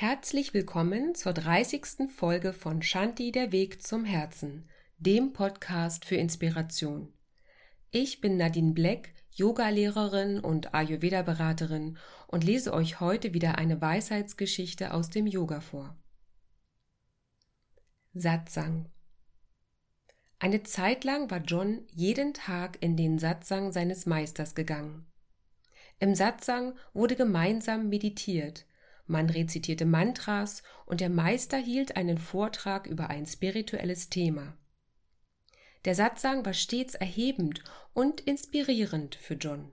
[0.00, 2.08] Herzlich willkommen zur 30.
[2.08, 7.12] Folge von Shanti der Weg zum Herzen, dem Podcast für Inspiration.
[7.90, 15.10] Ich bin Nadine Black, Yogalehrerin und Ayurveda-Beraterin und lese euch heute wieder eine Weisheitsgeschichte aus
[15.10, 15.94] dem Yoga vor.
[18.14, 18.88] Satsang
[20.38, 25.04] Eine Zeit lang war John jeden Tag in den Satsang seines Meisters gegangen.
[25.98, 28.64] Im Satsang wurde gemeinsam meditiert,
[29.10, 34.56] man rezitierte Mantras und der Meister hielt einen Vortrag über ein spirituelles Thema.
[35.84, 39.72] Der Satsang war stets erhebend und inspirierend für John.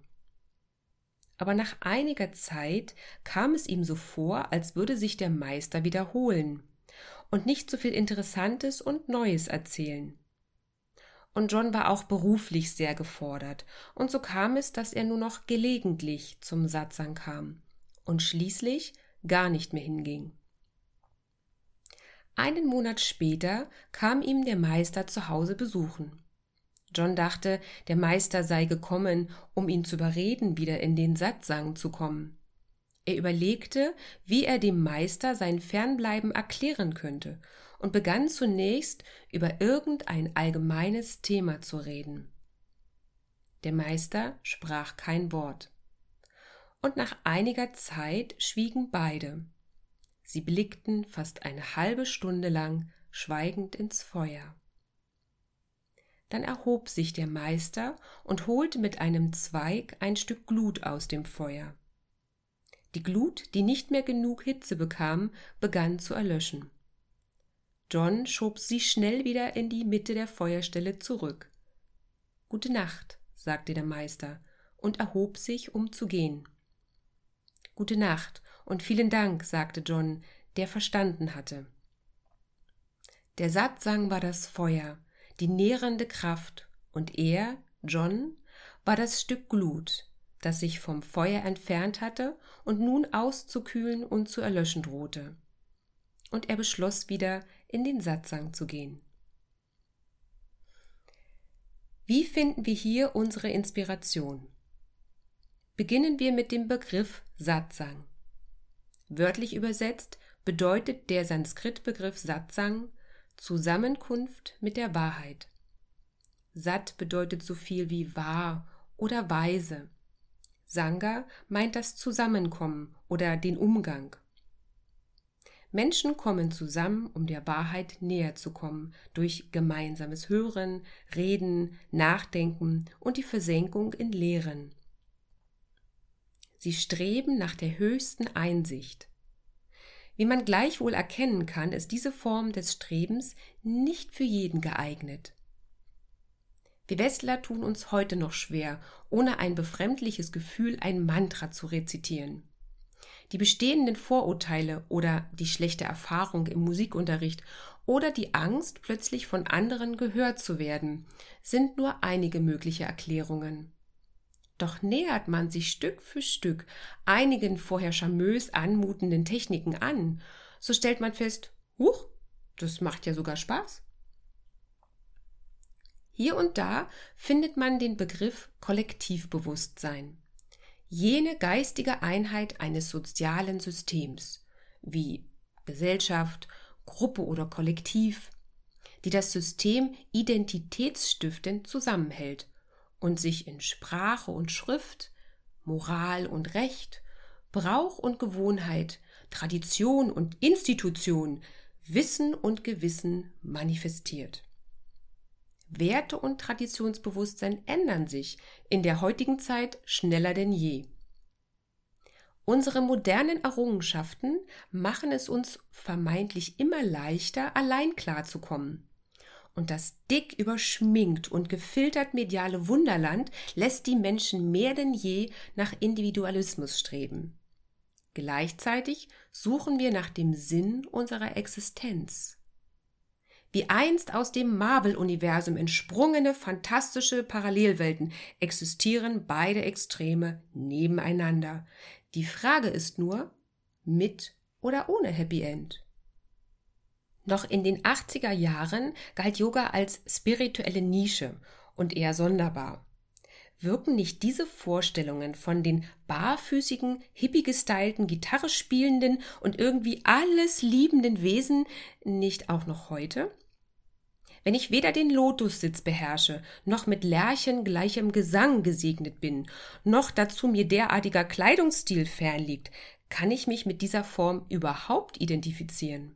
[1.38, 6.64] Aber nach einiger Zeit kam es ihm so vor, als würde sich der Meister wiederholen
[7.30, 10.18] und nicht so viel Interessantes und Neues erzählen.
[11.34, 15.46] Und John war auch beruflich sehr gefordert, und so kam es, dass er nur noch
[15.46, 17.62] gelegentlich zum Satsang kam
[18.06, 18.94] und schließlich
[19.26, 20.32] gar nicht mehr hinging.
[22.36, 26.24] Einen Monat später kam ihm der Meister zu Hause besuchen.
[26.94, 31.90] John dachte, der Meister sei gekommen, um ihn zu überreden, wieder in den Satsang zu
[31.90, 32.38] kommen.
[33.06, 33.94] Er überlegte,
[34.26, 37.40] wie er dem Meister sein Fernbleiben erklären könnte
[37.80, 42.32] und begann zunächst über irgendein allgemeines Thema zu reden.
[43.64, 45.72] Der Meister sprach kein Wort
[46.88, 49.46] und nach einiger Zeit schwiegen beide.
[50.24, 54.56] Sie blickten fast eine halbe Stunde lang schweigend ins Feuer.
[56.30, 61.26] Dann erhob sich der Meister und holte mit einem Zweig ein Stück Glut aus dem
[61.26, 61.76] Feuer.
[62.96, 66.72] Die Glut, die nicht mehr genug Hitze bekam, begann zu erlöschen.
[67.92, 71.52] John schob sie schnell wieder in die Mitte der Feuerstelle zurück.
[72.48, 74.42] Gute Nacht, sagte der Meister
[74.78, 76.48] und erhob sich, um zu gehen.
[77.78, 80.24] Gute Nacht und vielen Dank, sagte John,
[80.56, 81.68] der verstanden hatte.
[83.38, 84.98] Der Satsang war das Feuer,
[85.40, 88.36] die nährende Kraft, und er, John,
[88.84, 90.10] war das Stück Glut,
[90.42, 95.38] das sich vom Feuer entfernt hatte und nun auszukühlen und zu erlöschen drohte.
[96.32, 99.04] Und er beschloss wieder in den Satsang zu gehen.
[102.08, 104.48] Wie finden wir hier unsere Inspiration?
[105.78, 108.04] Beginnen wir mit dem Begriff Satsang.
[109.10, 112.90] Wörtlich übersetzt bedeutet der Sanskrit-Begriff Satsang
[113.36, 115.48] Zusammenkunft mit der Wahrheit.
[116.56, 118.68] Sat bedeutet so viel wie wahr
[118.98, 119.88] oder weise.
[120.66, 124.16] Sangha meint das Zusammenkommen oder den Umgang.
[125.72, 130.82] Menschen kommen zusammen, um der Wahrheit näher zu kommen, durch gemeinsames Hören,
[131.16, 134.74] Reden, Nachdenken und die Versenkung in Lehren.
[136.58, 139.08] Sie streben nach der höchsten Einsicht.
[140.16, 145.34] Wie man gleichwohl erkennen kann, ist diese Form des Strebens nicht für jeden geeignet.
[146.88, 152.44] Wir Westler tun uns heute noch schwer, ohne ein befremdliches Gefühl ein Mantra zu rezitieren.
[153.32, 157.44] Die bestehenden Vorurteile oder die schlechte Erfahrung im Musikunterricht
[157.86, 161.06] oder die Angst, plötzlich von anderen gehört zu werden,
[161.44, 163.72] sind nur einige mögliche Erklärungen.
[164.58, 166.66] Doch nähert man sich Stück für Stück
[167.06, 170.22] einigen vorher charmös anmutenden Techniken an,
[170.60, 172.08] so stellt man fest, huch,
[172.58, 173.84] das macht ja sogar Spaß.
[176.12, 180.18] Hier und da findet man den Begriff Kollektivbewusstsein,
[180.90, 184.44] jene geistige Einheit eines sozialen Systems,
[184.82, 185.30] wie
[185.66, 186.48] Gesellschaft,
[186.88, 188.32] Gruppe oder Kollektiv,
[189.06, 192.48] die das System identitätsstiftend zusammenhält
[193.00, 195.12] und sich in Sprache und Schrift,
[195.64, 197.02] Moral und Recht,
[197.52, 199.00] Brauch und Gewohnheit,
[199.30, 201.44] Tradition und Institution,
[201.86, 204.44] Wissen und Gewissen manifestiert.
[205.70, 208.38] Werte und Traditionsbewusstsein ändern sich
[208.70, 210.86] in der heutigen Zeit schneller denn je.
[212.46, 214.40] Unsere modernen Errungenschaften
[214.72, 218.87] machen es uns vermeintlich immer leichter, allein klarzukommen.
[219.58, 225.74] Und das dick überschminkt und gefiltert mediale Wunderland lässt die Menschen mehr denn je nach
[225.80, 227.40] Individualismus streben.
[228.14, 232.38] Gleichzeitig suchen wir nach dem Sinn unserer Existenz.
[233.52, 241.66] Wie einst aus dem Marvel-Universum entsprungene fantastische Parallelwelten existieren beide Extreme nebeneinander.
[242.14, 243.34] Die Frage ist nur,
[243.84, 245.87] mit oder ohne Happy End?
[247.28, 251.36] Noch in den 80er Jahren galt Yoga als spirituelle Nische
[251.76, 252.86] und eher sonderbar.
[253.60, 261.66] Wirken nicht diese Vorstellungen von den barfüßigen, hippie-gestylten, Gitarre spielenden und irgendwie alles liebenden Wesen
[262.06, 263.36] nicht auch noch heute?
[264.46, 269.48] Wenn ich weder den Lotussitz beherrsche, noch mit Lerchen gleichem Gesang gesegnet bin,
[269.84, 272.72] noch dazu mir derartiger Kleidungsstil fernliegt,
[273.10, 276.16] kann ich mich mit dieser Form überhaupt identifizieren?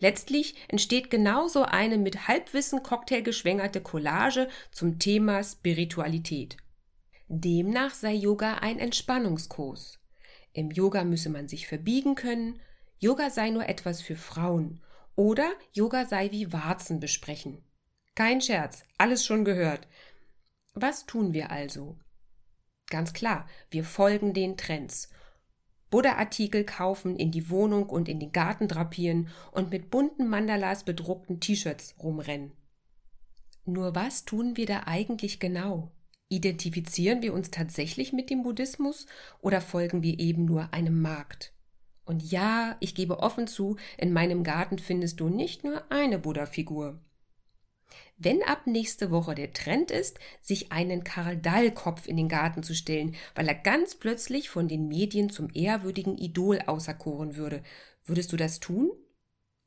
[0.00, 6.56] Letztlich entsteht genauso eine mit Halbwissen Cocktail geschwängerte Collage zum Thema Spiritualität.
[7.28, 10.00] Demnach sei Yoga ein Entspannungskurs.
[10.52, 12.60] Im Yoga müsse man sich verbiegen können,
[12.98, 14.80] Yoga sei nur etwas für Frauen
[15.16, 17.62] oder Yoga sei wie Warzen besprechen.
[18.14, 19.86] Kein Scherz, alles schon gehört.
[20.72, 21.98] Was tun wir also?
[22.88, 25.10] Ganz klar, wir folgen den Trends
[25.90, 31.40] Buddha-Artikel kaufen, in die Wohnung und in den Garten drapieren und mit bunten Mandalas bedruckten
[31.40, 32.52] T-Shirts rumrennen.
[33.66, 35.90] Nur was tun wir da eigentlich genau?
[36.28, 39.06] Identifizieren wir uns tatsächlich mit dem Buddhismus
[39.40, 41.52] oder folgen wir eben nur einem Markt?
[42.04, 47.00] Und ja, ich gebe offen zu, in meinem Garten findest du nicht nur eine Buddha-Figur.
[48.22, 52.74] Wenn ab nächste Woche der Trend ist, sich einen Karl Dall-Kopf in den Garten zu
[52.74, 57.62] stellen, weil er ganz plötzlich von den Medien zum ehrwürdigen Idol auserkoren würde,
[58.04, 58.90] würdest du das tun?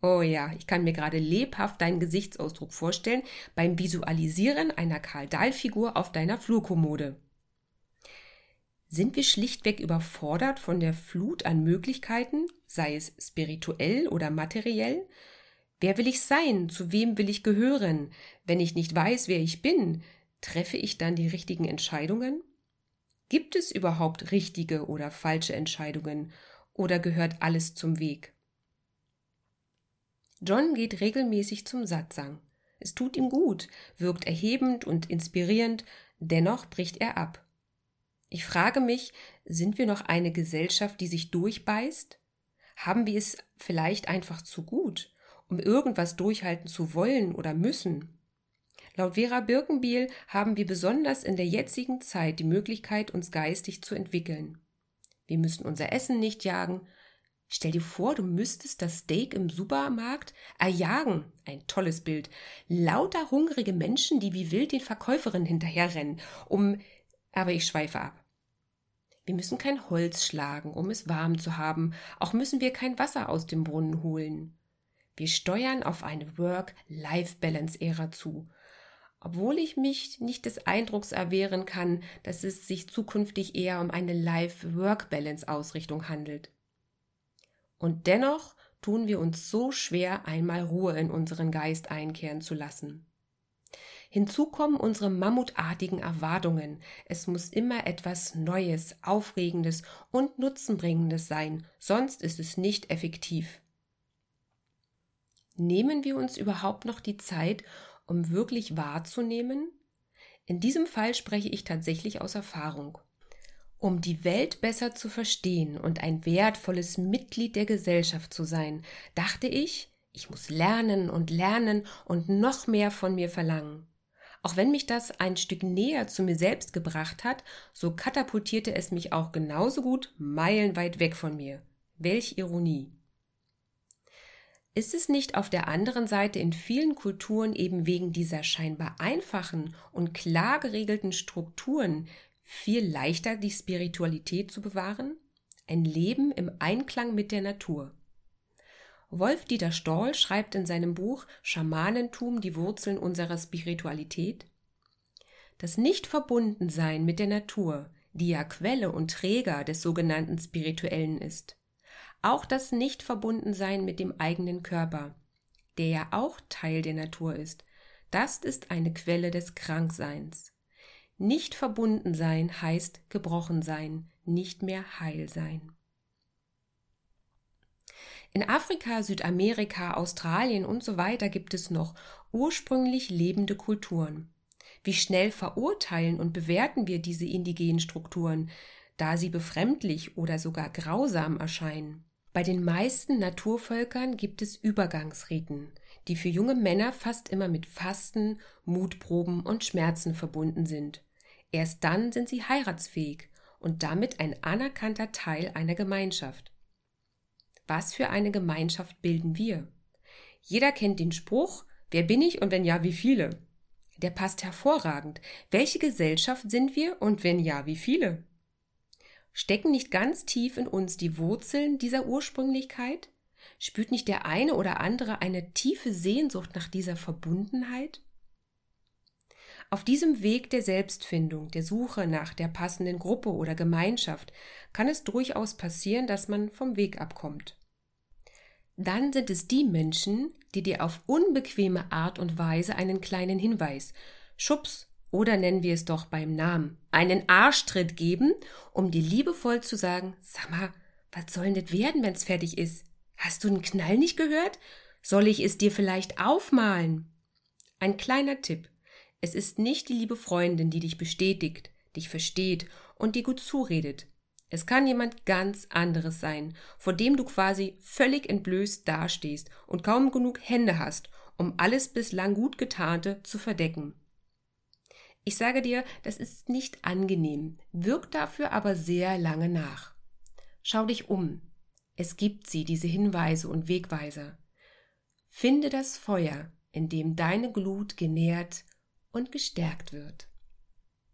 [0.04, 3.24] Oh ja, ich kann mir gerade lebhaft deinen Gesichtsausdruck vorstellen
[3.56, 7.16] beim Visualisieren einer Karl Dahl-Figur auf deiner Flurkommode.
[8.88, 15.08] Sind wir schlichtweg überfordert von der Flut an Möglichkeiten, sei es spirituell oder materiell,
[15.84, 16.70] Wer will ich sein?
[16.70, 18.10] Zu wem will ich gehören?
[18.46, 20.02] Wenn ich nicht weiß, wer ich bin,
[20.40, 22.42] treffe ich dann die richtigen Entscheidungen?
[23.28, 26.32] Gibt es überhaupt richtige oder falsche Entscheidungen
[26.72, 28.32] oder gehört alles zum Weg?
[30.40, 32.40] John geht regelmäßig zum Satsang.
[32.80, 35.84] Es tut ihm gut, wirkt erhebend und inspirierend,
[36.18, 37.46] dennoch bricht er ab.
[38.30, 39.12] Ich frage mich,
[39.44, 42.20] sind wir noch eine Gesellschaft, die sich durchbeißt?
[42.78, 45.13] Haben wir es vielleicht einfach zu gut?
[45.54, 48.10] Um irgendwas durchhalten zu wollen oder müssen.
[48.96, 53.94] Laut Vera Birkenbiel haben wir besonders in der jetzigen Zeit die Möglichkeit, uns geistig zu
[53.94, 54.58] entwickeln.
[55.28, 56.82] Wir müssen unser Essen nicht jagen.
[57.50, 61.26] Stell dir vor, du müsstest das Steak im Supermarkt erjagen.
[61.46, 62.32] Ein tolles Bild.
[62.68, 66.80] Lauter hungrige Menschen, die wie wild den Verkäuferinnen hinterherrennen, um.
[67.32, 68.24] Aber ich schweife ab.
[69.26, 71.94] Wir müssen kein Holz schlagen, um es warm zu haben.
[72.20, 74.58] Auch müssen wir kein Wasser aus dem Brunnen holen.
[75.16, 78.50] Wir steuern auf eine Work-Life-Balance-Ära zu.
[79.20, 84.14] Obwohl ich mich nicht des Eindrucks erwehren kann, dass es sich zukünftig eher um eine
[84.14, 86.52] Life-Work-Balance-Ausrichtung handelt.
[87.78, 93.06] Und dennoch tun wir uns so schwer, einmal Ruhe in unseren Geist einkehren zu lassen.
[94.10, 96.84] Hinzu kommen unsere mammutartigen Erwartungen.
[97.06, 99.82] Es muss immer etwas Neues, Aufregendes
[100.12, 103.63] und Nutzenbringendes sein, sonst ist es nicht effektiv.
[105.56, 107.64] Nehmen wir uns überhaupt noch die Zeit,
[108.06, 109.72] um wirklich wahrzunehmen?
[110.46, 112.98] In diesem Fall spreche ich tatsächlich aus Erfahrung.
[113.80, 118.84] Um die Welt besser zu verstehen und ein wertvolles Mitglied der Gesellschaft zu sein,
[119.14, 123.86] dachte ich, ich muss lernen und lernen und noch mehr von mir verlangen.
[124.42, 128.92] Auch wenn mich das ein Stück näher zu mir selbst gebracht hat, so katapultierte es
[128.92, 131.62] mich auch genauso gut meilenweit weg von mir.
[131.98, 132.92] Welch Ironie.
[134.76, 139.76] Ist es nicht auf der anderen Seite in vielen Kulturen eben wegen dieser scheinbar einfachen
[139.92, 142.08] und klar geregelten Strukturen
[142.42, 145.16] viel leichter, die Spiritualität zu bewahren?
[145.68, 147.96] Ein Leben im Einklang mit der Natur.
[149.12, 154.48] Wolf-Dieter Stoll schreibt in seinem Buch Schamanentum die Wurzeln unserer Spiritualität.
[155.60, 161.58] Das Nicht-Verbundensein mit der Natur, die ja Quelle und Träger des sogenannten Spirituellen ist.
[162.26, 165.14] Auch das Nichtverbundensein mit dem eigenen Körper,
[165.78, 167.66] der ja auch Teil der Natur ist,
[168.12, 170.54] das ist eine Quelle des Krankseins.
[171.18, 175.74] Nicht verbunden sein heißt gebrochen sein, nicht mehr heil sein.
[178.32, 181.94] In Afrika, Südamerika, Australien und so weiter gibt es noch
[182.32, 184.34] ursprünglich lebende Kulturen.
[184.86, 188.50] Wie schnell verurteilen und bewerten wir diese indigenen Strukturen,
[188.96, 192.06] da sie befremdlich oder sogar grausam erscheinen?
[192.34, 195.72] Bei den meisten Naturvölkern gibt es Übergangsriten,
[196.08, 201.04] die für junge Männer fast immer mit Fasten, Mutproben und Schmerzen verbunden sind.
[201.52, 206.52] Erst dann sind sie heiratsfähig und damit ein anerkannter Teil einer Gemeinschaft.
[207.68, 209.68] Was für eine Gemeinschaft bilden wir?
[210.42, 213.30] Jeder kennt den Spruch, wer bin ich und wenn ja, wie viele?
[213.98, 215.22] Der passt hervorragend.
[215.52, 218.26] Welche Gesellschaft sind wir und wenn ja, wie viele?
[219.34, 223.10] Stecken nicht ganz tief in uns die Wurzeln dieser Ursprünglichkeit?
[223.60, 228.02] Spürt nicht der eine oder andere eine tiefe Sehnsucht nach dieser Verbundenheit?
[229.72, 234.32] Auf diesem Weg der Selbstfindung, der Suche nach der passenden Gruppe oder Gemeinschaft,
[234.72, 237.58] kann es durchaus passieren, dass man vom Weg abkommt.
[238.78, 243.94] Dann sind es die Menschen, die dir auf unbequeme Art und Weise einen kleinen Hinweis,
[244.38, 248.34] Schubs oder nennen wir es doch beim Namen, einen Arschtritt geben,
[248.74, 250.74] um dir liebevoll zu sagen, sag mal,
[251.12, 252.84] was soll denn das werden, wenn's fertig ist?
[253.16, 254.58] Hast du einen Knall nicht gehört?
[255.04, 257.12] Soll ich es dir vielleicht aufmalen?
[257.80, 258.68] Ein kleiner Tipp.
[259.22, 262.66] Es ist nicht die liebe Freundin, die dich bestätigt, dich versteht
[262.96, 264.08] und dir gut zuredet.
[264.50, 270.10] Es kann jemand ganz anderes sein, vor dem du quasi völlig entblößt dastehst und kaum
[270.10, 273.94] genug Hände hast, um alles bislang gut getarnte zu verdecken.
[275.26, 279.94] Ich sage dir, das ist nicht angenehm, wirkt dafür aber sehr lange nach.
[280.64, 281.42] Schau dich um.
[281.96, 284.38] Es gibt sie, diese Hinweise und Wegweiser.
[285.30, 288.66] Finde das Feuer, in dem deine Glut genährt
[289.12, 290.28] und gestärkt wird.